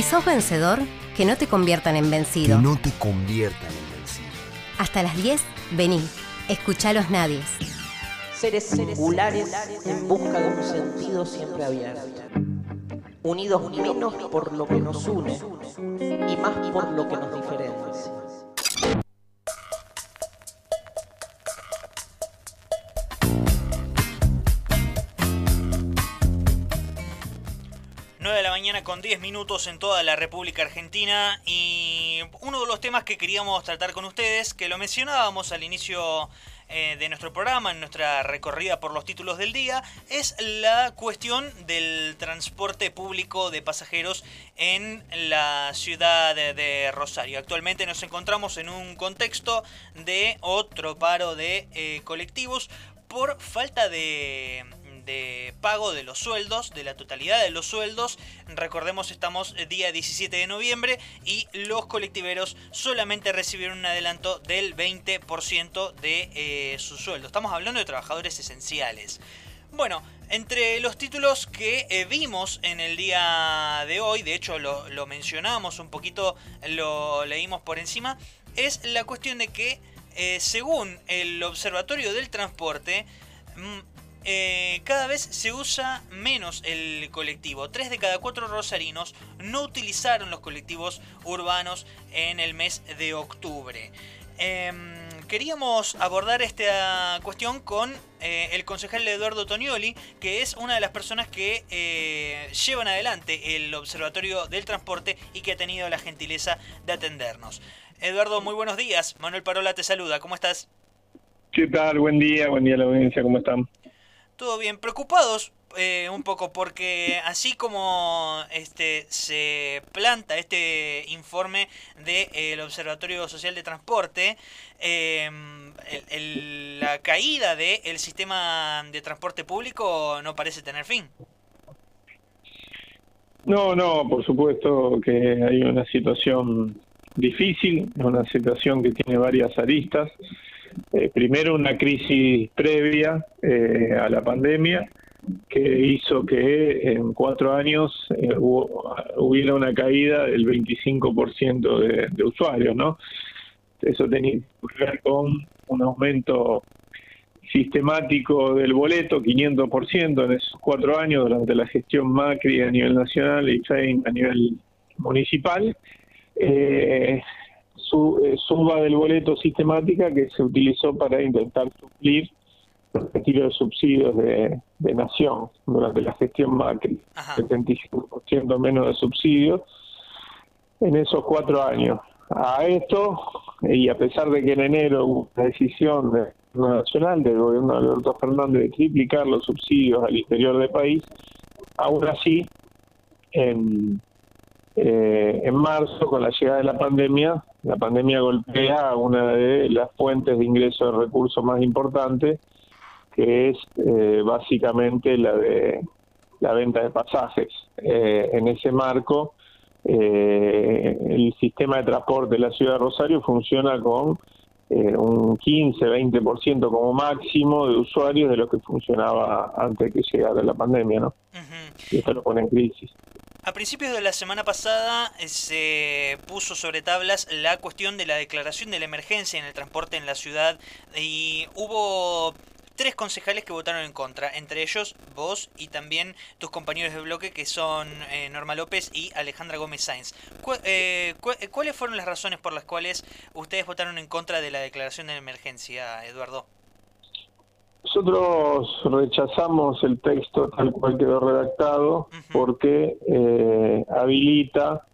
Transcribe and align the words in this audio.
Si 0.00 0.06
sos 0.06 0.24
vencedor, 0.24 0.78
que 1.14 1.26
no 1.26 1.36
te 1.36 1.46
conviertan 1.46 1.94
en 1.94 2.10
vencido. 2.10 2.56
Que 2.56 2.62
no 2.62 2.74
te 2.78 2.90
conviertan 2.92 3.68
en 3.68 3.98
vencido. 3.98 4.28
Hasta 4.78 5.02
las 5.02 5.14
10, 5.14 5.42
vení. 5.72 6.00
Escuchá 6.48 6.94
los 6.94 7.10
nadies. 7.10 7.44
Seres 8.34 8.64
singulares 8.64 9.52
en 9.84 10.08
busca 10.08 10.40
de 10.40 10.54
un 10.56 10.64
sentido 10.64 11.26
siempre 11.26 11.66
abierto. 11.66 12.00
Unidos 13.22 13.70
menos 13.70 14.14
por 14.30 14.54
lo 14.54 14.66
que 14.66 14.80
nos 14.80 15.06
une 15.06 15.38
y 16.00 16.36
más 16.38 16.70
por 16.72 16.92
lo 16.92 17.06
que 17.06 17.16
nos 17.18 17.36
diferencia. 17.36 18.19
Con 28.84 29.02
10 29.02 29.18
minutos 29.18 29.66
en 29.66 29.80
toda 29.80 30.04
la 30.04 30.14
República 30.14 30.62
Argentina 30.62 31.42
y 31.44 32.20
uno 32.40 32.60
de 32.60 32.66
los 32.66 32.80
temas 32.80 33.02
que 33.02 33.18
queríamos 33.18 33.64
tratar 33.64 33.92
con 33.92 34.04
ustedes, 34.04 34.54
que 34.54 34.68
lo 34.68 34.78
mencionábamos 34.78 35.50
al 35.50 35.64
inicio 35.64 36.30
eh, 36.68 36.96
de 36.96 37.08
nuestro 37.08 37.32
programa, 37.32 37.72
en 37.72 37.80
nuestra 37.80 38.22
recorrida 38.22 38.78
por 38.78 38.92
los 38.92 39.04
títulos 39.04 39.38
del 39.38 39.52
día, 39.52 39.82
es 40.08 40.36
la 40.38 40.92
cuestión 40.92 41.52
del 41.66 42.14
transporte 42.16 42.92
público 42.92 43.50
de 43.50 43.60
pasajeros 43.60 44.24
en 44.56 45.04
la 45.28 45.72
ciudad 45.74 46.36
de, 46.36 46.92
Rosario. 46.92 47.40
Actualmente 47.40 47.86
nos 47.86 48.04
encontramos 48.04 48.56
en 48.56 48.68
un 48.68 48.94
contexto 48.94 49.64
de 49.96 50.38
otro 50.42 50.96
paro 50.96 51.34
de 51.34 51.66
eh, 51.74 52.02
colectivos 52.04 52.70
por 53.08 53.40
falta 53.40 53.88
de 53.88 54.64
de 55.10 55.54
pago 55.60 55.92
de 55.92 56.04
los 56.04 56.18
sueldos, 56.18 56.70
de 56.70 56.84
la 56.84 56.96
totalidad 56.96 57.42
de 57.42 57.50
los 57.50 57.66
sueldos. 57.66 58.18
Recordemos, 58.46 59.10
estamos 59.10 59.56
día 59.68 59.90
17 59.90 60.36
de 60.36 60.46
noviembre 60.46 61.00
y 61.24 61.48
los 61.52 61.86
colectiveros 61.86 62.56
solamente 62.70 63.32
recibieron 63.32 63.78
un 63.78 63.86
adelanto 63.86 64.38
del 64.38 64.76
20% 64.76 65.94
de 65.94 66.30
eh, 66.34 66.78
su 66.78 66.96
sueldo. 66.96 67.26
Estamos 67.26 67.52
hablando 67.52 67.80
de 67.80 67.86
trabajadores 67.86 68.38
esenciales. 68.38 69.20
Bueno, 69.72 70.02
entre 70.28 70.78
los 70.78 70.96
títulos 70.96 71.48
que 71.48 71.86
eh, 71.90 72.04
vimos 72.04 72.60
en 72.62 72.78
el 72.78 72.96
día 72.96 73.84
de 73.88 74.00
hoy, 74.00 74.22
de 74.22 74.34
hecho 74.34 74.60
lo, 74.60 74.88
lo, 74.90 75.06
mencionamos 75.06 75.80
un 75.80 75.90
poquito, 75.90 76.36
lo 76.68 77.24
leímos 77.24 77.62
por 77.62 77.80
encima, 77.80 78.16
es 78.54 78.84
la 78.84 79.02
cuestión 79.04 79.38
de 79.38 79.48
que 79.48 79.80
eh, 80.14 80.38
según 80.40 80.98
el 81.08 81.42
Observatorio 81.42 82.12
del 82.12 82.30
Transporte, 82.30 83.06
mm, 83.56 83.99
eh, 84.24 84.80
cada 84.84 85.06
vez 85.06 85.20
se 85.20 85.52
usa 85.52 86.02
menos 86.10 86.62
el 86.66 87.10
colectivo. 87.10 87.70
Tres 87.70 87.90
de 87.90 87.98
cada 87.98 88.18
cuatro 88.18 88.48
rosarinos 88.48 89.14
no 89.38 89.62
utilizaron 89.62 90.30
los 90.30 90.40
colectivos 90.40 91.00
urbanos 91.24 91.86
en 92.12 92.40
el 92.40 92.54
mes 92.54 92.82
de 92.98 93.14
octubre. 93.14 93.90
Em, 94.38 94.76
queríamos 95.28 95.96
abordar 95.96 96.40
esta 96.40 97.20
cuestión 97.22 97.60
con 97.60 97.92
eh, 98.20 98.48
el 98.52 98.64
concejal 98.64 99.06
Eduardo 99.06 99.44
Tonioli, 99.44 99.94
que 100.18 100.40
es 100.40 100.56
una 100.56 100.74
de 100.74 100.80
las 100.80 100.90
personas 100.90 101.28
que 101.28 101.64
eh, 101.70 102.48
llevan 102.66 102.88
adelante 102.88 103.56
el 103.56 103.74
Observatorio 103.74 104.46
del 104.46 104.64
Transporte 104.64 105.18
y 105.34 105.42
que 105.42 105.52
ha 105.52 105.56
tenido 105.56 105.88
la 105.90 105.98
gentileza 105.98 106.58
de 106.86 106.94
atendernos. 106.94 107.60
Eduardo, 108.00 108.40
muy 108.40 108.54
buenos 108.54 108.78
días. 108.78 109.16
Manuel 109.20 109.42
Parola 109.42 109.74
te 109.74 109.82
saluda. 109.82 110.20
¿Cómo 110.20 110.34
estás? 110.34 110.68
¿Qué 111.52 111.66
tal? 111.66 111.98
Buen 111.98 112.18
día, 112.18 112.48
buen 112.48 112.64
día 112.64 112.78
la 112.78 112.84
audiencia. 112.84 113.22
¿Cómo 113.22 113.38
están? 113.38 113.68
Todo 114.40 114.56
bien, 114.56 114.78
preocupados 114.78 115.52
eh, 115.76 116.08
un 116.10 116.22
poco 116.22 116.50
porque 116.50 117.20
así 117.26 117.56
como 117.56 118.38
este 118.50 119.04
se 119.10 119.82
planta 119.92 120.38
este 120.38 121.04
informe 121.08 121.68
del 122.06 122.58
Observatorio 122.62 123.28
Social 123.28 123.54
de 123.54 123.62
Transporte, 123.62 124.38
em, 124.78 125.74
la 126.80 127.00
caída 127.00 127.54
del 127.54 127.98
sistema 127.98 128.82
de 128.90 129.02
transporte 129.02 129.44
público 129.44 130.20
no 130.24 130.34
parece 130.34 130.62
tener 130.62 130.86
fin. 130.86 131.04
No, 133.44 133.76
no, 133.76 134.08
por 134.08 134.24
supuesto 134.24 135.02
que 135.04 135.12
hay 135.12 135.60
una 135.60 135.84
situación 135.84 136.80
difícil, 137.14 137.92
una 137.96 138.24
situación 138.30 138.82
que 138.82 138.92
tiene 138.92 139.18
varias 139.18 139.58
aristas. 139.58 140.10
Eh, 140.92 141.10
primero 141.12 141.54
una 141.54 141.76
crisis 141.76 142.50
previa 142.54 143.24
eh, 143.42 143.94
a 143.98 144.08
la 144.08 144.22
pandemia 144.22 144.88
que 145.48 145.60
hizo 145.60 146.24
que 146.24 146.92
en 146.92 147.12
cuatro 147.12 147.52
años 147.52 147.92
eh, 148.16 148.34
hubiera 148.36 149.54
una 149.54 149.72
caída 149.74 150.24
del 150.24 150.46
25% 150.46 151.78
de, 151.78 152.08
de 152.10 152.24
usuarios, 152.24 152.74
¿no? 152.74 152.98
Eso 153.82 154.08
tenía 154.08 154.32
que 154.32 154.84
ver 154.84 155.00
con 155.02 155.46
un 155.68 155.82
aumento 155.82 156.62
sistemático 157.52 158.54
del 158.54 158.72
boleto, 158.72 159.22
500% 159.22 160.24
en 160.24 160.32
esos 160.32 160.56
cuatro 160.60 160.98
años 160.98 161.28
durante 161.28 161.54
la 161.54 161.66
gestión 161.66 162.12
Macri 162.12 162.62
a 162.62 162.70
nivel 162.70 162.94
nacional 162.94 163.48
y 163.48 163.60
Fein 163.60 164.02
a 164.06 164.10
nivel 164.10 164.58
municipal. 164.98 165.76
Eh, 166.36 167.22
su, 167.90 168.20
eh, 168.24 168.36
suba 168.46 168.80
del 168.80 168.96
boleto 168.96 169.36
sistemática 169.36 170.12
que 170.12 170.30
se 170.30 170.42
utilizó 170.42 170.96
para 170.96 171.20
intentar 171.22 171.70
suplir 171.78 172.30
los 172.92 173.12
retiros 173.12 173.52
de 173.52 173.58
subsidios 173.58 174.16
de, 174.16 174.60
Nación 174.94 175.50
durante 175.66 176.00
la 176.00 176.14
gestión 176.14 176.56
Macri, 176.56 177.00
75% 177.14 178.58
menos 178.58 178.86
de 178.88 178.94
subsidios 178.94 179.60
en 180.80 180.96
esos 180.96 181.24
cuatro 181.24 181.62
años. 181.62 182.00
A 182.30 182.64
esto, 182.66 183.20
y 183.62 183.88
a 183.88 183.96
pesar 183.96 184.30
de 184.30 184.42
que 184.42 184.52
en 184.52 184.60
enero 184.60 185.04
hubo 185.04 185.28
una 185.36 185.46
decisión 185.46 186.10
gobierno 186.54 186.76
nacional, 186.76 187.22
del 187.22 187.38
gobierno 187.38 187.72
de 187.72 187.78
Alberto 187.78 188.14
Fernández, 188.14 188.62
de 188.62 188.68
triplicar 188.70 189.26
los 189.26 189.44
subsidios 189.44 190.02
al 190.02 190.16
interior 190.16 190.58
del 190.58 190.70
país, 190.70 191.02
aún 191.76 192.06
así, 192.08 192.46
en, 193.32 194.00
eh, 194.76 195.42
en 195.44 195.54
marzo, 195.54 196.06
con 196.06 196.22
la 196.22 196.30
llegada 196.30 196.58
de 196.58 196.64
la 196.64 196.78
pandemia, 196.78 197.44
la 197.62 197.76
pandemia 197.76 198.20
golpea 198.20 198.94
una 198.94 199.32
de 199.32 199.68
las 199.68 199.90
fuentes 199.96 200.38
de 200.38 200.44
ingreso 200.44 200.90
de 200.90 200.98
recursos 201.06 201.44
más 201.44 201.60
importantes, 201.60 202.40
que 203.12 203.50
es 203.50 203.58
eh, 203.76 204.22
básicamente 204.24 205.16
la 205.18 205.36
de 205.36 205.80
la 206.40 206.54
venta 206.54 206.82
de 206.82 206.90
pasajes. 206.90 207.48
Eh, 207.76 208.30
en 208.32 208.48
ese 208.48 208.72
marco, 208.72 209.34
eh, 209.84 210.96
el 211.10 211.34
sistema 211.38 211.78
de 211.78 211.82
transporte 211.84 212.36
de 212.36 212.40
la 212.40 212.50
ciudad 212.50 212.72
de 212.72 212.78
Rosario 212.78 213.20
funciona 213.20 213.78
con 213.80 214.18
un 214.70 215.36
15-20% 215.36 216.70
como 216.70 216.92
máximo 216.92 217.66
de 217.66 217.76
usuarios 217.76 218.30
de 218.30 218.36
lo 218.36 218.48
que 218.48 218.58
funcionaba 218.60 219.52
antes 219.56 219.92
de 219.92 220.00
que 220.00 220.16
llegara 220.16 220.44
la 220.44 220.54
pandemia, 220.54 221.00
¿no? 221.00 221.14
Y 221.90 221.96
esto 221.96 222.14
lo 222.14 222.22
pone 222.22 222.42
en 222.42 222.48
crisis. 222.48 222.90
A 223.42 223.54
principios 223.54 223.94
de 223.94 224.02
la 224.02 224.12
semana 224.12 224.44
pasada 224.44 225.14
eh, 225.18 225.26
se 225.26 226.18
puso 226.26 226.54
sobre 226.54 226.82
tablas 226.82 227.26
la 227.30 227.56
cuestión 227.56 227.96
de 227.96 228.04
la 228.04 228.16
declaración 228.16 228.70
de 228.70 228.78
la 228.78 228.84
emergencia 228.84 229.38
en 229.38 229.46
el 229.46 229.54
transporte 229.54 229.96
en 229.96 230.04
la 230.04 230.14
ciudad 230.14 230.58
y 230.94 231.48
hubo 231.54 232.34
tres 232.76 232.94
concejales 232.94 233.46
que 233.46 233.54
votaron 233.54 233.82
en 233.82 233.94
contra, 233.94 234.28
entre 234.28 234.60
ellos 234.60 234.94
vos 235.14 235.48
y 235.56 235.68
también 235.68 236.16
tus 236.36 236.50
compañeros 236.50 236.92
de 236.92 237.00
bloque 237.00 237.30
que 237.30 237.46
son 237.46 237.88
eh, 238.10 238.28
Norma 238.28 238.54
López 238.54 238.90
y 238.92 239.10
Alejandra 239.14 239.56
Gómez 239.56 239.84
Sáenz. 239.84 240.12
Eh, 240.64 241.14
¿Cuáles 241.50 241.74
fueron 241.74 241.96
las 241.96 242.04
razones 242.04 242.38
por 242.38 242.52
las 242.52 242.64
cuales 242.64 243.04
ustedes 243.32 243.64
votaron 243.64 243.96
en 243.96 244.06
contra 244.06 244.42
de 244.42 244.50
la 244.50 244.58
declaración 244.58 245.06
de 245.06 245.16
emergencia, 245.16 246.04
Eduardo? 246.04 246.46
Nosotros 247.82 248.82
rechazamos 248.84 249.82
el 249.84 250.00
texto 250.00 250.48
tal 250.50 250.72
cual 250.72 250.98
quedó 250.98 251.20
redactado 251.20 252.08
porque 252.32 252.98
eh, 253.06 253.84
habilita 253.88 254.86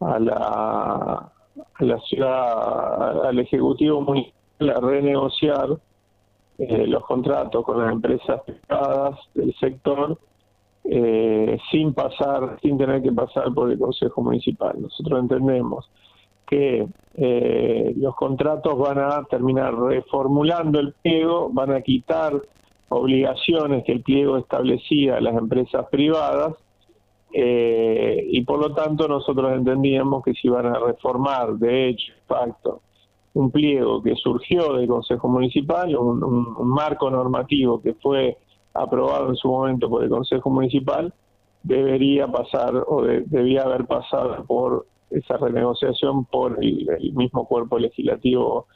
a 0.00 0.18
la, 0.18 1.32
a 1.74 1.84
la 1.84 2.00
ciudad, 2.00 3.26
al 3.26 3.38
Ejecutivo 3.38 4.00
Municipal 4.02 4.40
a 4.68 4.80
renegociar 4.80 5.78
eh, 6.58 6.86
los 6.86 7.04
contratos 7.04 7.64
con 7.64 7.82
las 7.82 7.92
empresas 7.92 8.42
privadas 8.42 9.18
del 9.34 9.54
sector 9.58 10.18
eh, 10.84 11.58
sin 11.70 11.94
pasar, 11.94 12.58
sin 12.60 12.76
tener 12.76 13.02
que 13.02 13.12
pasar 13.12 13.52
por 13.54 13.70
el 13.70 13.78
Consejo 13.78 14.22
Municipal. 14.22 14.74
Nosotros 14.80 15.20
entendemos 15.20 15.90
que 16.50 16.88
eh, 17.14 17.94
los 17.96 18.16
contratos 18.16 18.76
van 18.76 18.98
a 18.98 19.22
terminar 19.30 19.72
reformulando 19.72 20.80
el 20.80 20.92
pliego, 20.94 21.48
van 21.52 21.72
a 21.72 21.80
quitar 21.80 22.32
obligaciones 22.88 23.84
que 23.84 23.92
el 23.92 24.02
pliego 24.02 24.36
establecía 24.36 25.16
a 25.16 25.20
las 25.20 25.36
empresas 25.36 25.86
privadas 25.90 26.54
eh, 27.32 28.26
y 28.28 28.42
por 28.42 28.58
lo 28.58 28.74
tanto 28.74 29.06
nosotros 29.06 29.52
entendíamos 29.52 30.24
que 30.24 30.34
si 30.34 30.48
van 30.48 30.66
a 30.66 30.80
reformar 30.80 31.54
de 31.54 31.90
hecho 31.90 32.12
facto 32.26 32.80
un 33.34 33.52
pliego 33.52 34.02
que 34.02 34.16
surgió 34.16 34.72
del 34.72 34.88
Consejo 34.88 35.28
Municipal, 35.28 35.96
un 35.96 36.68
marco 36.68 37.08
normativo 37.08 37.80
que 37.80 37.94
fue 37.94 38.36
aprobado 38.74 39.28
en 39.28 39.36
su 39.36 39.48
momento 39.48 39.88
por 39.88 40.02
el 40.02 40.10
Consejo 40.10 40.50
Municipal, 40.50 41.14
debería 41.62 42.26
pasar 42.26 42.74
o 42.74 43.02
debía 43.02 43.62
haber 43.62 43.86
pasado 43.86 44.44
por 44.46 44.86
esa 45.10 45.36
renegociación 45.36 46.24
por 46.24 46.62
el, 46.62 47.12
mismo 47.14 47.46
cuerpo 47.46 47.78
legislativo 47.78 48.66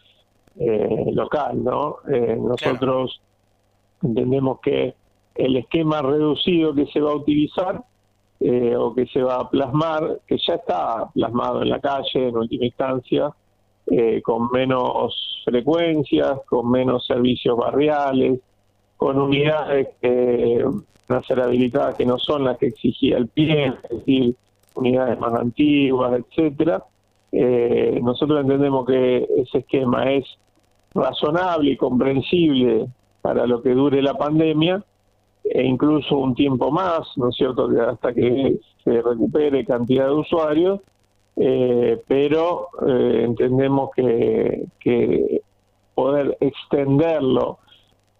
eh, 0.59 1.07
local, 1.13 1.63
¿no? 1.63 1.97
Eh, 2.13 2.37
nosotros 2.41 3.21
entendemos 4.03 4.61
que 4.61 4.95
el 5.35 5.57
esquema 5.57 6.03
reducido 6.03 6.75
que 6.75 6.87
se 6.87 7.01
va 7.01 7.13
a 7.13 7.17
utilizar 7.17 7.83
eh, 8.41 8.77
o 8.77 8.95
que 8.95 9.07
se 9.07 9.23
va 9.23 9.37
a 9.37 9.51
plasmar, 9.51 10.21
que 10.27 10.37
ya 10.39 10.55
está 10.55 11.11
plasmado 11.13 11.63
en 11.63 11.71
la 11.71 11.81
calle 11.81 12.29
en 12.29 12.37
última 12.37 12.67
instancia, 12.67 13.31
con 14.23 14.51
menos 14.51 15.43
frecuencias, 15.45 16.39
con 16.49 16.71
menos 16.71 17.07
servicios 17.07 17.55
barriales, 17.59 18.41
con 18.97 19.21
unidades 19.21 19.89
que 20.01 20.65
van 21.07 21.19
a 21.19 21.23
ser 21.23 21.41
habilitadas 21.41 21.95
que 21.95 22.07
no 22.07 22.19
son 22.19 22.45
las 22.45 22.57
que 22.57 22.69
exigía 22.69 23.19
el 23.19 23.29
pie, 23.29 23.75
es 23.83 23.99
decir, 23.99 24.37
unidades 24.75 25.19
más 25.19 25.35
antiguas, 25.35 26.21
etcétera. 26.21 26.85
Eh, 27.33 27.99
nosotros 28.03 28.41
entendemos 28.41 28.87
que 28.87 29.27
ese 29.39 29.59
esquema 29.59 30.13
es 30.13 30.25
razonable 30.95 31.73
y 31.73 31.77
comprensible 31.77 32.87
para 33.23 33.47
lo 33.47 33.63
que 33.63 33.71
dure 33.71 34.03
la 34.03 34.15
pandemia 34.15 34.85
e 35.43 35.63
incluso 35.63 36.17
un 36.17 36.35
tiempo 36.35 36.71
más, 36.71 37.01
¿no 37.17 37.29
es 37.29 37.37
cierto?, 37.37 37.69
hasta 37.89 38.15
que 38.15 38.59
se 38.83 39.03
recupere 39.03 39.65
cantidad 39.65 40.07
de 40.07 40.15
usuarios, 40.15 40.81
eh, 41.37 42.01
pero 42.07 42.69
eh, 42.87 43.23
entendemos 43.25 43.91
que, 43.95 44.65
que 44.81 45.43
poder 45.95 46.37
extenderlo 46.41 47.59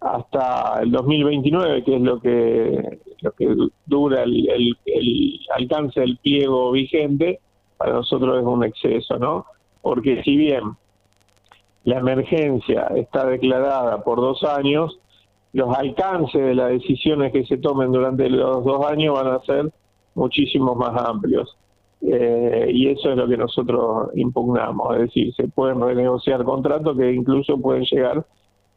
hasta 0.05 0.81
el 0.83 0.91
2029, 0.91 1.83
que 1.83 1.95
es 1.95 2.01
lo 2.01 2.19
que, 2.19 2.99
lo 3.21 3.31
que 3.31 3.55
dura 3.87 4.21
el, 4.21 4.47
el, 4.85 5.39
alcance 5.55 5.99
del 5.99 6.17
pliego 6.17 6.71
vigente, 6.71 7.39
para 7.77 7.93
nosotros 7.93 8.37
es 8.37 8.45
un 8.45 8.63
exceso, 8.63 9.17
¿no? 9.17 9.47
Porque 9.81 10.21
si 10.23 10.35
bien 10.37 10.61
la 11.85 11.97
emergencia 11.97 12.83
está 12.95 13.25
declarada 13.25 14.03
por 14.03 14.21
dos 14.21 14.43
años, 14.43 14.99
los 15.53 15.75
alcances 15.75 16.41
de 16.41 16.53
las 16.53 16.69
decisiones 16.69 17.31
que 17.31 17.45
se 17.45 17.57
tomen 17.57 17.91
durante 17.91 18.29
los 18.29 18.63
dos 18.63 18.85
años 18.85 19.15
van 19.15 19.33
a 19.33 19.39
ser 19.39 19.71
muchísimos 20.13 20.77
más 20.77 21.01
amplios. 21.03 21.57
Eh, 22.01 22.69
y 22.71 22.89
eso 22.89 23.09
es 23.09 23.17
lo 23.17 23.27
que 23.27 23.37
nosotros 23.37 24.09
impugnamos, 24.13 24.95
es 24.95 25.01
decir, 25.03 25.33
se 25.33 25.47
pueden 25.47 25.81
renegociar 25.81 26.43
contratos 26.43 26.95
que 26.95 27.11
incluso 27.11 27.57
pueden 27.57 27.85
llegar 27.85 28.23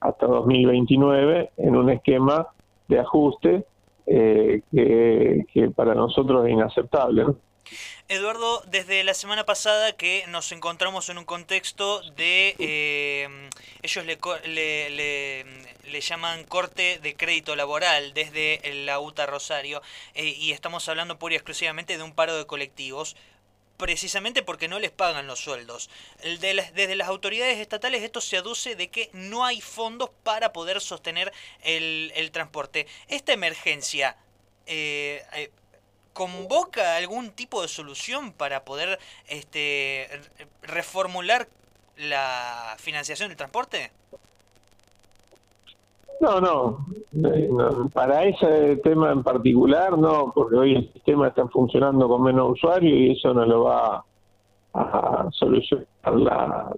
hasta 0.00 0.26
2029 0.26 1.50
en 1.56 1.76
un 1.76 1.90
esquema 1.90 2.48
de 2.88 3.00
ajuste 3.00 3.64
eh, 4.06 4.62
que, 4.72 5.70
para 5.74 5.94
nosotros 5.94 6.46
es 6.46 6.52
inaceptable. 6.52 7.26
Eduardo, 8.08 8.62
desde 8.66 9.04
la 9.04 9.12
semana 9.12 9.44
pasada 9.44 9.92
que 9.92 10.24
nos 10.28 10.50
encontramos 10.52 11.10
en 11.10 11.18
un 11.18 11.26
contexto 11.26 12.00
de, 12.16 12.56
eh, 12.58 13.28
ellos 13.82 14.06
le, 14.06 14.18
le, 14.46 15.44
le, 15.90 16.00
llaman 16.00 16.44
corte 16.44 16.98
de 17.02 17.14
crédito 17.14 17.54
laboral 17.54 18.14
desde 18.14 18.62
la 18.86 18.98
UTA 19.00 19.26
Rosario 19.26 19.82
eh, 20.14 20.34
y 20.38 20.52
estamos 20.52 20.88
hablando 20.88 21.18
pura 21.18 21.34
y 21.34 21.36
exclusivamente 21.36 21.98
de 21.98 22.02
un 22.02 22.14
paro 22.14 22.38
de 22.38 22.46
colectivos 22.46 23.14
precisamente 23.78 24.42
porque 24.42 24.68
no 24.68 24.78
les 24.78 24.90
pagan 24.90 25.26
los 25.26 25.40
sueldos. 25.40 25.88
desde 26.20 26.96
las 26.96 27.08
autoridades 27.08 27.58
estatales 27.58 28.02
esto 28.02 28.20
se 28.20 28.36
aduce 28.36 28.76
de 28.76 28.88
que 28.88 29.08
no 29.14 29.46
hay 29.46 29.62
fondos 29.62 30.10
para 30.22 30.52
poder 30.52 30.82
sostener 30.82 31.32
el, 31.62 32.30
transporte. 32.32 32.86
Esta 33.06 33.32
emergencia 33.32 34.16
eh, 34.66 35.24
eh, 35.32 35.50
convoca 36.12 36.96
algún 36.96 37.30
tipo 37.30 37.62
de 37.62 37.68
solución 37.68 38.32
para 38.32 38.64
poder 38.64 38.98
este, 39.28 40.10
reformular 40.62 41.48
la 41.96 42.76
financiación 42.78 43.28
del 43.28 43.36
transporte? 43.36 43.92
No, 46.20 46.40
no, 46.40 47.90
para 47.92 48.24
ese 48.24 48.76
tema 48.78 49.12
en 49.12 49.22
particular 49.22 49.96
no, 49.96 50.32
porque 50.34 50.56
hoy 50.56 50.74
el 50.74 50.92
sistema 50.92 51.28
está 51.28 51.46
funcionando 51.46 52.08
con 52.08 52.22
menos 52.22 52.52
usuarios 52.52 52.92
y 52.92 53.12
eso 53.12 53.32
no 53.32 53.46
lo 53.46 53.64
va 53.64 54.04
a 54.74 55.28
solucionar 55.30 55.86
la, 56.04 56.70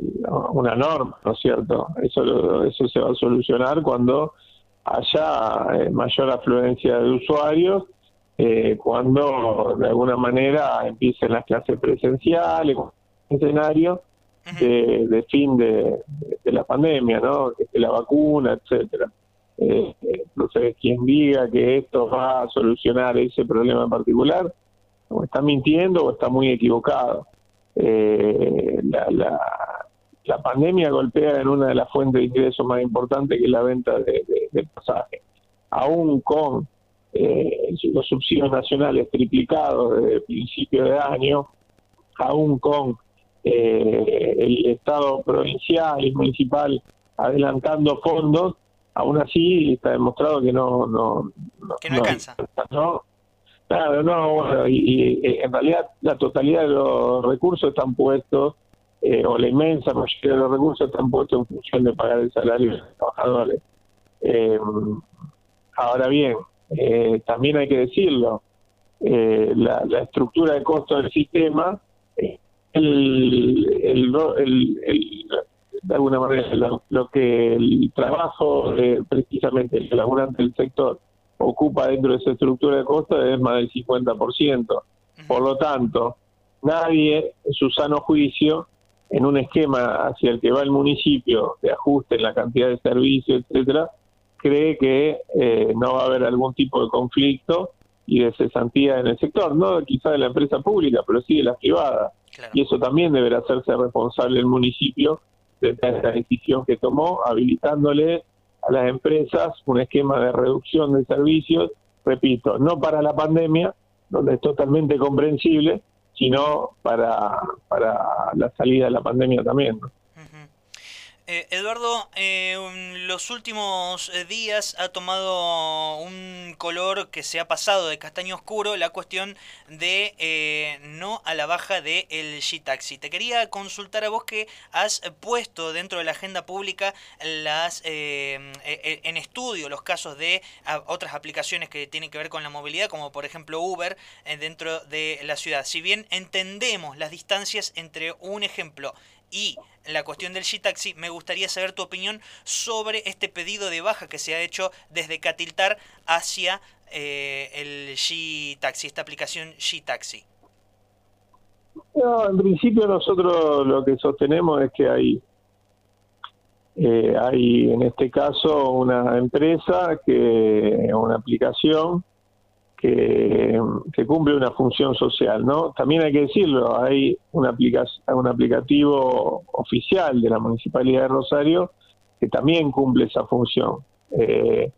una 0.52 0.74
norma, 0.74 1.16
¿no 1.24 1.32
es 1.32 1.38
cierto? 1.40 1.88
Eso, 2.02 2.64
eso 2.64 2.88
se 2.88 3.00
va 3.00 3.10
a 3.10 3.14
solucionar 3.14 3.82
cuando 3.82 4.34
haya 4.84 5.66
eh, 5.74 5.90
mayor 5.90 6.30
afluencia 6.30 6.98
de 6.98 7.10
usuarios, 7.10 7.84
eh, 8.38 8.76
cuando 8.82 9.76
de 9.78 9.88
alguna 9.88 10.16
manera 10.16 10.86
empiecen 10.86 11.32
las 11.32 11.44
clases 11.44 11.78
presenciales, 11.78 12.76
escenario 13.28 14.02
de, 14.58 15.06
de 15.08 15.22
fin 15.24 15.56
de, 15.56 16.02
de, 16.42 16.52
la 16.52 16.64
pandemia, 16.64 17.20
¿no? 17.20 17.50
De 17.50 17.78
la 17.78 17.90
vacuna, 17.90 18.54
etcétera. 18.54 19.10
Eh, 19.60 19.94
entonces, 20.02 20.74
quien 20.80 21.04
diga 21.04 21.50
que 21.50 21.78
esto 21.78 22.08
va 22.08 22.42
a 22.42 22.48
solucionar 22.48 23.16
ese 23.18 23.44
problema 23.44 23.84
en 23.84 23.90
particular, 23.90 24.54
o 25.08 25.24
está 25.24 25.42
mintiendo 25.42 26.04
o 26.04 26.12
está 26.12 26.28
muy 26.28 26.48
equivocado. 26.48 27.26
Eh, 27.76 28.80
la, 28.82 29.38
pandemia 30.42 30.90
golpea 30.90 31.40
en 31.40 31.48
una 31.48 31.66
de 31.68 31.74
las 31.74 31.90
fuentes 31.90 32.20
de 32.20 32.26
ingresos 32.26 32.64
más 32.64 32.80
importantes 32.80 33.38
que 33.38 33.44
es 33.44 33.50
la 33.50 33.62
venta 33.62 33.98
de, 33.98 34.24
de, 34.52 34.64
pasajes. 34.72 35.20
Aún 35.70 36.20
con 36.20 36.66
eh, 37.12 37.74
los 37.92 38.06
subsidios 38.06 38.50
nacionales 38.50 39.10
triplicados 39.10 39.96
desde 39.96 40.14
el 40.14 40.22
principio 40.22 40.84
de 40.84 40.98
año, 40.98 41.48
aún 42.18 42.58
con 42.58 42.96
eh, 43.42 44.36
el 44.38 44.66
Estado 44.66 45.22
provincial 45.22 46.04
y 46.04 46.12
municipal 46.12 46.80
adelantando 47.16 48.00
fondos, 48.02 48.54
aún 49.00 49.18
así 49.18 49.74
está 49.74 49.90
demostrado 49.90 50.40
que 50.40 50.52
no 50.52 50.86
no 50.86 51.32
que 51.80 51.90
no, 51.90 51.96
alcanza. 51.96 52.36
No 52.70 53.02
claro 53.68 54.02
no 54.02 54.34
bueno 54.34 54.68
y, 54.68 55.20
en 55.24 55.52
realidad 55.52 55.86
la 56.02 56.16
totalidad 56.16 56.62
de 56.62 56.68
los 56.68 57.24
recursos 57.24 57.70
están 57.70 57.94
puestos 57.94 58.54
eh, 59.02 59.24
o 59.24 59.38
la 59.38 59.48
inmensa 59.48 59.94
mayoría 59.94 60.32
de 60.32 60.36
los 60.36 60.50
recursos 60.50 60.88
están 60.88 61.10
puestos 61.10 61.40
en 61.40 61.46
función 61.46 61.84
de 61.84 61.92
pagar 61.94 62.18
el 62.18 62.30
salario 62.32 62.72
de 62.72 62.78
los 62.78 62.96
trabajadores. 62.98 63.62
Eh, 64.20 64.58
ahora 65.76 66.08
bien 66.08 66.36
eh, 66.76 67.22
también 67.26 67.56
hay 67.56 67.68
que 67.68 67.78
decirlo 67.78 68.42
la, 69.00 69.82
la, 69.86 70.02
estructura 70.02 70.52
de 70.52 70.62
costo 70.62 70.98
del 70.98 71.10
sistema 71.10 71.80
el, 72.74 73.66
el, 73.82 74.80
el 74.84 75.26
de 75.82 75.94
alguna 75.94 76.20
manera 76.20 76.48
lo, 76.88 77.08
que 77.08 77.54
el 77.54 77.92
trabajo 77.94 78.74
precisamente 79.08 79.78
el 79.78 79.96
laburante 79.96 80.42
del 80.42 80.54
sector 80.54 80.98
ocupa 81.38 81.88
dentro 81.88 82.12
de 82.12 82.18
esa 82.18 82.32
estructura 82.32 82.78
de 82.78 82.84
costos 82.84 83.24
es 83.24 83.40
más 83.40 83.56
del 83.56 83.70
50%. 83.70 84.82
Por 85.26 85.42
lo 85.42 85.56
tanto, 85.56 86.16
nadie 86.62 87.34
en 87.44 87.52
su 87.52 87.70
sano 87.70 88.00
juicio, 88.00 88.68
en 89.08 89.26
un 89.26 89.38
esquema 89.38 90.06
hacia 90.06 90.30
el 90.30 90.40
que 90.40 90.52
va 90.52 90.62
el 90.62 90.70
municipio 90.70 91.56
de 91.62 91.72
ajuste 91.72 92.16
en 92.16 92.22
la 92.22 92.34
cantidad 92.34 92.68
de 92.68 92.78
servicios, 92.78 93.42
etcétera, 93.48 93.90
cree 94.36 94.76
que 94.78 95.18
eh, 95.34 95.72
no 95.76 95.94
va 95.94 96.02
a 96.02 96.06
haber 96.06 96.24
algún 96.24 96.54
tipo 96.54 96.82
de 96.82 96.90
conflicto 96.90 97.70
y 98.06 98.20
de 98.20 98.32
cesantía 98.32 98.98
en 98.98 99.06
el 99.06 99.18
sector, 99.18 99.54
no 99.54 99.82
quizá 99.84 100.10
de 100.10 100.18
la 100.18 100.26
empresa 100.26 100.60
pública, 100.60 101.02
pero 101.06 101.20
sí 101.22 101.38
de 101.38 101.44
la 101.44 101.54
privada. 101.54 102.12
Y 102.52 102.62
eso 102.62 102.78
también 102.78 103.12
deberá 103.12 103.38
hacerse 103.38 103.76
responsable 103.76 104.38
el 104.38 104.46
municipio 104.46 105.20
de 105.60 105.70
esta 105.70 106.12
decisión 106.12 106.64
que 106.64 106.76
tomó, 106.76 107.20
habilitándole 107.24 108.24
a 108.62 108.72
las 108.72 108.88
empresas 108.88 109.54
un 109.66 109.80
esquema 109.80 110.18
de 110.20 110.32
reducción 110.32 110.92
de 110.94 111.04
servicios, 111.04 111.70
repito, 112.04 112.58
no 112.58 112.80
para 112.80 113.02
la 113.02 113.14
pandemia, 113.14 113.74
donde 114.08 114.34
es 114.34 114.40
totalmente 114.40 114.98
comprensible, 114.98 115.82
sino 116.14 116.70
para, 116.82 117.40
para 117.68 117.98
la 118.34 118.50
salida 118.56 118.86
de 118.86 118.90
la 118.90 119.00
pandemia 119.00 119.42
también. 119.42 119.80
Eh, 121.32 121.46
Eduardo, 121.50 122.10
eh, 122.16 122.56
los 123.06 123.30
últimos 123.30 124.08
eh, 124.08 124.24
días 124.24 124.74
ha 124.80 124.88
tomado 124.88 125.98
un 125.98 126.56
color 126.58 127.10
que 127.10 127.22
se 127.22 127.38
ha 127.38 127.46
pasado 127.46 127.86
de 127.86 128.00
castaño 128.00 128.34
oscuro 128.34 128.76
la 128.76 128.90
cuestión 128.90 129.38
de 129.68 130.16
eh, 130.18 130.80
no 130.82 131.22
a 131.24 131.34
la 131.34 131.46
baja 131.46 131.82
del 131.82 132.06
el 132.10 132.40
G-Taxi. 132.40 132.98
Te 132.98 133.10
quería 133.10 133.48
consultar 133.48 134.02
a 134.02 134.08
vos 134.08 134.24
que 134.24 134.48
has 134.72 135.02
puesto 135.20 135.72
dentro 135.72 135.98
de 135.98 136.04
la 136.04 136.10
agenda 136.10 136.46
pública 136.46 136.94
las 137.20 137.82
en 137.84 139.16
estudio 139.16 139.68
los 139.68 139.82
casos 139.82 140.18
de 140.18 140.42
otras 140.86 141.14
aplicaciones 141.14 141.68
que 141.68 141.86
tienen 141.86 142.10
que 142.10 142.18
ver 142.18 142.28
con 142.28 142.42
la 142.42 142.50
movilidad, 142.50 142.88
como 142.88 143.12
por 143.12 143.24
ejemplo 143.24 143.60
Uber 143.60 143.96
dentro 144.40 144.80
de 144.80 145.20
la 145.22 145.36
ciudad. 145.36 145.64
Si 145.64 145.80
bien 145.80 146.08
entendemos 146.10 146.98
las 146.98 147.12
distancias 147.12 147.72
entre 147.76 148.16
un 148.18 148.42
ejemplo 148.42 148.96
y 149.30 149.56
la 149.90 150.04
cuestión 150.04 150.32
del 150.32 150.42
G-Taxi, 150.42 150.94
me 150.94 151.08
gustaría 151.08 151.48
saber 151.48 151.72
tu 151.72 151.82
opinión 151.82 152.20
sobre 152.44 153.02
este 153.06 153.28
pedido 153.28 153.70
de 153.70 153.80
baja 153.80 154.08
que 154.08 154.18
se 154.18 154.34
ha 154.34 154.40
hecho 154.40 154.70
desde 154.90 155.20
Catiltar 155.20 155.78
hacia 156.06 156.60
eh, 156.92 157.50
el 157.54 157.96
G-Taxi, 157.96 158.86
esta 158.86 159.02
aplicación 159.02 159.50
G-Taxi? 159.52 160.24
No, 161.94 162.28
en 162.28 162.36
principio 162.36 162.86
nosotros 162.86 163.66
lo 163.66 163.84
que 163.84 163.96
sostenemos 163.96 164.62
es 164.62 164.72
que 164.72 164.88
hay, 164.88 165.22
eh, 166.76 167.14
hay 167.20 167.70
en 167.70 167.82
este 167.82 168.10
caso 168.10 168.70
una 168.70 169.16
empresa, 169.18 169.98
que 170.04 170.90
una 170.92 171.16
aplicación 171.16 172.04
que, 172.80 173.60
cumple 174.06 174.34
una 174.34 174.50
función 174.52 174.94
social, 174.94 175.44
¿no? 175.44 175.72
También 175.76 176.02
hay 176.02 176.12
que 176.12 176.22
decirlo, 176.22 176.80
hay 176.82 177.16
un, 177.32 177.46
un 177.46 178.26
aplicativo 178.26 179.42
oficial 179.52 180.20
de 180.20 180.30
la 180.30 180.38
Municipalidad 180.38 181.02
de 181.02 181.08
Rosario 181.08 181.72
que 182.18 182.28
también 182.28 182.70
cumple 182.70 183.04
esa 183.04 183.26
función. 183.26 183.78
Eh, 184.18 184.72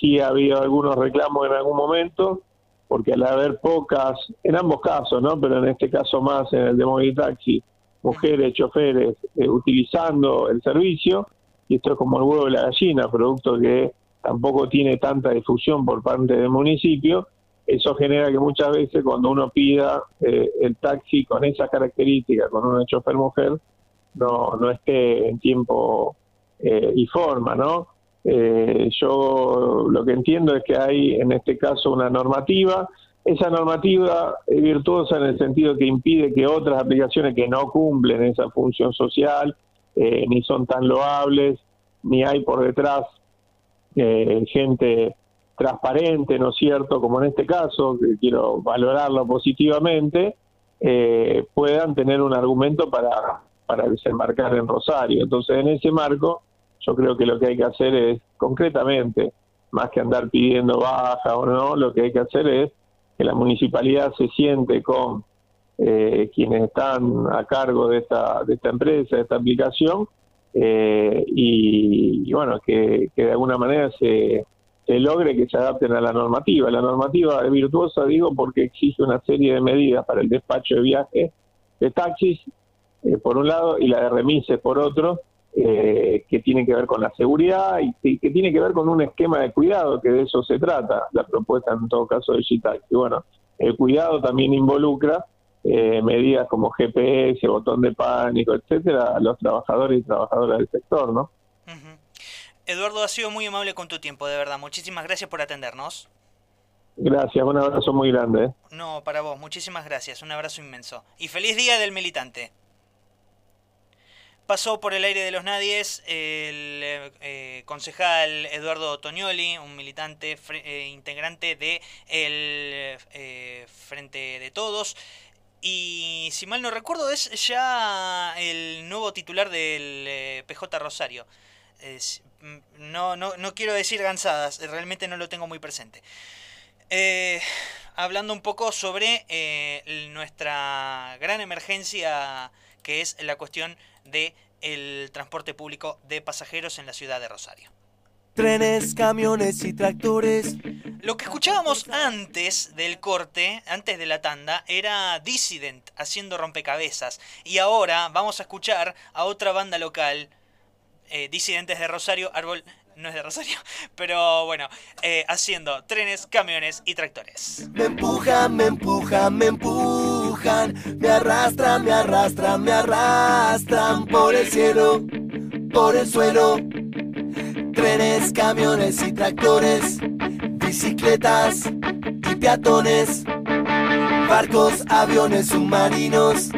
sí 0.00 0.20
ha 0.20 0.28
habido 0.28 0.62
algunos 0.62 0.94
reclamos 0.96 1.46
en 1.46 1.52
algún 1.52 1.76
momento, 1.76 2.42
porque 2.86 3.12
al 3.12 3.24
haber 3.24 3.58
pocas, 3.60 4.16
en 4.42 4.56
ambos 4.56 4.80
casos, 4.80 5.20
¿no? 5.20 5.38
Pero 5.40 5.58
en 5.58 5.68
este 5.68 5.90
caso 5.90 6.22
más 6.22 6.52
en 6.52 6.60
el 6.60 6.76
de 6.76 6.86
Movitaxi, 6.86 7.62
mujeres, 8.02 8.54
choferes, 8.54 9.16
eh, 9.34 9.48
utilizando 9.48 10.48
el 10.48 10.62
servicio, 10.62 11.26
y 11.68 11.76
esto 11.76 11.92
es 11.92 11.98
como 11.98 12.18
el 12.18 12.22
huevo 12.22 12.44
de 12.44 12.52
la 12.52 12.62
gallina, 12.62 13.10
producto 13.10 13.58
que 13.58 13.92
tampoco 14.22 14.68
tiene 14.68 14.96
tanta 14.96 15.30
difusión 15.30 15.84
por 15.84 16.02
parte 16.02 16.36
del 16.36 16.48
municipio, 16.48 17.26
eso 17.68 17.94
genera 17.96 18.30
que 18.30 18.38
muchas 18.38 18.70
veces 18.70 19.04
cuando 19.04 19.30
uno 19.30 19.50
pida 19.50 20.02
eh, 20.22 20.48
el 20.62 20.76
taxi 20.76 21.26
con 21.26 21.44
esas 21.44 21.68
características, 21.68 22.48
con 22.48 22.64
una 22.64 22.86
chofer 22.86 23.14
mujer, 23.14 23.52
no, 24.14 24.56
no 24.58 24.70
esté 24.70 25.28
en 25.28 25.38
tiempo 25.38 26.16
eh, 26.60 26.90
y 26.96 27.06
forma, 27.08 27.54
¿no? 27.54 27.88
Eh, 28.24 28.88
yo 28.98 29.86
lo 29.90 30.02
que 30.02 30.12
entiendo 30.12 30.56
es 30.56 30.64
que 30.64 30.78
hay 30.78 31.16
en 31.16 31.30
este 31.30 31.58
caso 31.58 31.92
una 31.92 32.08
normativa, 32.08 32.88
esa 33.22 33.50
normativa 33.50 34.36
es 34.46 34.62
virtuosa 34.62 35.18
en 35.18 35.24
el 35.24 35.38
sentido 35.38 35.76
que 35.76 35.84
impide 35.84 36.32
que 36.32 36.46
otras 36.46 36.82
aplicaciones 36.82 37.34
que 37.34 37.48
no 37.48 37.70
cumplen 37.70 38.24
esa 38.24 38.48
función 38.48 38.94
social, 38.94 39.54
ni 39.94 40.42
son 40.42 40.64
tan 40.64 40.86
loables, 40.86 41.58
ni 42.04 42.22
hay 42.22 42.40
por 42.44 42.64
detrás 42.64 43.04
gente 43.94 45.16
transparente, 45.58 46.38
¿no 46.38 46.50
es 46.50 46.56
cierto?, 46.56 47.00
como 47.00 47.20
en 47.20 47.30
este 47.30 47.44
caso, 47.44 47.98
que 48.00 48.16
quiero 48.18 48.62
valorarlo 48.62 49.26
positivamente, 49.26 50.36
eh, 50.80 51.44
puedan 51.52 51.94
tener 51.94 52.22
un 52.22 52.32
argumento 52.32 52.88
para, 52.88 53.42
para 53.66 53.88
desembarcar 53.88 54.54
en 54.54 54.68
Rosario. 54.68 55.24
Entonces, 55.24 55.58
en 55.58 55.68
ese 55.68 55.90
marco, 55.90 56.42
yo 56.80 56.94
creo 56.94 57.16
que 57.16 57.26
lo 57.26 57.38
que 57.38 57.48
hay 57.48 57.56
que 57.56 57.64
hacer 57.64 57.94
es, 57.94 58.22
concretamente, 58.36 59.32
más 59.72 59.90
que 59.90 60.00
andar 60.00 60.30
pidiendo 60.30 60.78
baja 60.78 61.36
o 61.36 61.44
no, 61.44 61.76
lo 61.76 61.92
que 61.92 62.02
hay 62.02 62.12
que 62.12 62.20
hacer 62.20 62.46
es 62.48 62.72
que 63.18 63.24
la 63.24 63.34
municipalidad 63.34 64.12
se 64.16 64.28
siente 64.28 64.82
con 64.82 65.24
eh, 65.76 66.30
quienes 66.34 66.62
están 66.64 67.26
a 67.32 67.44
cargo 67.44 67.88
de 67.88 67.98
esta, 67.98 68.44
de 68.44 68.54
esta 68.54 68.70
empresa, 68.70 69.16
de 69.16 69.22
esta 69.22 69.36
aplicación, 69.36 70.06
eh, 70.54 71.24
y, 71.26 72.32
bueno, 72.32 72.60
que 72.64 73.10
de 73.14 73.30
alguna 73.30 73.58
manera 73.58 73.90
se 73.98 74.46
se 74.88 74.98
logre 74.98 75.36
que 75.36 75.46
se 75.46 75.58
adapten 75.58 75.92
a 75.92 76.00
la 76.00 76.14
normativa. 76.14 76.70
La 76.70 76.80
normativa 76.80 77.42
virtuosa, 77.42 78.06
digo, 78.06 78.34
porque 78.34 78.64
exige 78.64 79.02
una 79.02 79.20
serie 79.20 79.52
de 79.52 79.60
medidas 79.60 80.06
para 80.06 80.22
el 80.22 80.30
despacho 80.30 80.76
de 80.76 80.80
viaje 80.80 81.32
de 81.78 81.90
taxis, 81.90 82.40
eh, 83.02 83.18
por 83.18 83.36
un 83.36 83.46
lado, 83.46 83.78
y 83.78 83.86
la 83.86 84.00
de 84.00 84.08
remises, 84.08 84.58
por 84.58 84.78
otro, 84.78 85.20
eh, 85.54 86.24
que 86.26 86.38
tiene 86.38 86.64
que 86.64 86.74
ver 86.74 86.86
con 86.86 87.02
la 87.02 87.12
seguridad 87.18 87.80
y, 88.02 88.18
que 88.18 88.30
tiene 88.30 88.50
que 88.50 88.60
ver 88.60 88.72
con 88.72 88.88
un 88.88 89.02
esquema 89.02 89.40
de 89.40 89.52
cuidado, 89.52 90.00
que 90.00 90.08
de 90.08 90.22
eso 90.22 90.42
se 90.42 90.58
trata, 90.58 91.08
la 91.12 91.24
propuesta 91.24 91.74
en 91.74 91.86
todo 91.86 92.06
caso 92.06 92.32
de 92.32 92.38
G-Taxi. 92.38 92.94
Bueno, 92.94 93.24
el 93.58 93.76
cuidado 93.76 94.22
también 94.22 94.54
involucra 94.54 95.26
eh, 95.64 96.00
medidas 96.00 96.48
como 96.48 96.70
GPS, 96.70 97.46
botón 97.46 97.82
de 97.82 97.92
pánico, 97.92 98.54
etcétera, 98.54 99.16
a 99.16 99.20
los 99.20 99.36
trabajadores 99.36 100.00
y 100.00 100.02
trabajadoras 100.04 100.58
del 100.58 100.68
sector, 100.70 101.12
¿no? 101.12 101.30
Eduardo, 102.68 103.02
ha 103.02 103.08
sido 103.08 103.30
muy 103.30 103.46
amable 103.46 103.72
con 103.72 103.88
tu 103.88 103.98
tiempo, 103.98 104.26
de 104.26 104.36
verdad. 104.36 104.58
Muchísimas 104.58 105.02
gracias 105.04 105.30
por 105.30 105.40
atendernos. 105.40 106.06
Gracias, 106.98 107.42
un 107.42 107.56
abrazo 107.56 107.94
muy 107.94 108.12
grande. 108.12 108.44
¿eh? 108.44 108.52
No, 108.72 109.02
para 109.04 109.22
vos, 109.22 109.38
muchísimas 109.38 109.86
gracias, 109.86 110.20
un 110.20 110.32
abrazo 110.32 110.60
inmenso. 110.60 111.02
Y 111.16 111.28
feliz 111.28 111.56
día 111.56 111.78
del 111.78 111.92
militante. 111.92 112.52
Pasó 114.46 114.80
por 114.80 114.92
el 114.92 115.04
aire 115.04 115.22
de 115.22 115.30
los 115.30 115.44
nadies 115.44 116.02
el 116.06 116.82
eh, 117.22 117.62
concejal 117.64 118.44
Eduardo 118.46 118.98
Toñoli, 118.98 119.56
un 119.56 119.74
militante 119.74 120.38
eh, 120.50 120.88
integrante 120.88 121.56
de 121.56 121.80
el 122.08 122.98
Frente 123.68 124.40
de 124.40 124.50
Todos. 124.50 124.94
Y 125.62 126.28
si 126.32 126.46
mal 126.46 126.60
no 126.60 126.70
recuerdo, 126.70 127.08
es 127.10 127.30
ya 127.46 128.34
el 128.38 128.90
nuevo 128.90 129.14
titular 129.14 129.48
del 129.48 130.44
PJ 130.44 130.78
Rosario. 130.78 131.26
No, 132.78 133.16
no, 133.16 133.36
no 133.36 133.54
quiero 133.54 133.74
decir 133.74 134.02
gansadas, 134.02 134.60
realmente 134.60 135.08
no 135.08 135.16
lo 135.16 135.28
tengo 135.28 135.46
muy 135.46 135.58
presente. 135.58 136.02
Eh, 136.90 137.40
hablando 137.96 138.32
un 138.32 138.40
poco 138.40 138.72
sobre 138.72 139.26
eh, 139.28 140.08
nuestra 140.12 141.16
gran 141.20 141.40
emergencia 141.40 142.50
que 142.82 143.00
es 143.00 143.16
la 143.20 143.36
cuestión 143.36 143.76
del 144.04 144.32
el 144.60 145.10
transporte 145.12 145.52
público 145.52 145.98
de 146.08 146.20
pasajeros 146.20 146.78
en 146.78 146.86
la 146.86 146.92
ciudad 146.92 147.20
de 147.20 147.28
Rosario. 147.28 147.70
Trenes, 148.34 148.94
camiones 148.94 149.64
y 149.64 149.72
tractores. 149.72 150.54
Lo 151.00 151.16
que 151.16 151.24
escuchábamos 151.24 151.88
antes 151.88 152.76
del 152.76 153.00
corte, 153.00 153.62
antes 153.66 153.98
de 153.98 154.06
la 154.06 154.20
tanda, 154.20 154.64
era 154.68 155.18
Dissident 155.18 155.90
haciendo 155.96 156.38
rompecabezas. 156.38 157.20
Y 157.42 157.58
ahora 157.58 158.08
vamos 158.10 158.38
a 158.38 158.44
escuchar 158.44 158.94
a 159.12 159.24
otra 159.24 159.50
banda 159.50 159.78
local 159.78 160.28
eh, 161.10 161.28
disidentes 161.30 161.78
de 161.78 161.88
Rosario, 161.88 162.30
Árbol 162.34 162.64
no 162.98 163.08
es 163.08 163.14
de 163.14 163.22
Rosario, 163.22 163.56
pero 163.94 164.44
bueno, 164.46 164.68
eh, 165.02 165.24
haciendo 165.28 165.84
trenes, 165.84 166.26
camiones 166.26 166.82
y 166.84 166.94
tractores. 166.94 167.68
Me 167.72 167.84
empujan, 167.84 168.56
me 168.56 168.66
empujan, 168.66 169.36
me 169.36 169.46
empujan, 169.46 170.74
me 170.98 171.08
arrastran, 171.08 171.84
me 171.84 171.92
arrastran, 171.92 172.62
me 172.62 172.72
arrastran 172.72 174.06
por 174.06 174.34
el 174.34 174.48
cielo, 174.48 175.04
por 175.72 175.96
el 175.96 176.08
suelo. 176.08 176.56
Trenes, 177.72 178.32
camiones 178.32 179.00
y 179.02 179.12
tractores, 179.12 179.98
bicicletas 180.00 181.66
y 181.66 182.34
peatones, 182.34 183.22
barcos, 184.28 184.82
aviones, 184.88 185.46
submarinos 185.46 186.50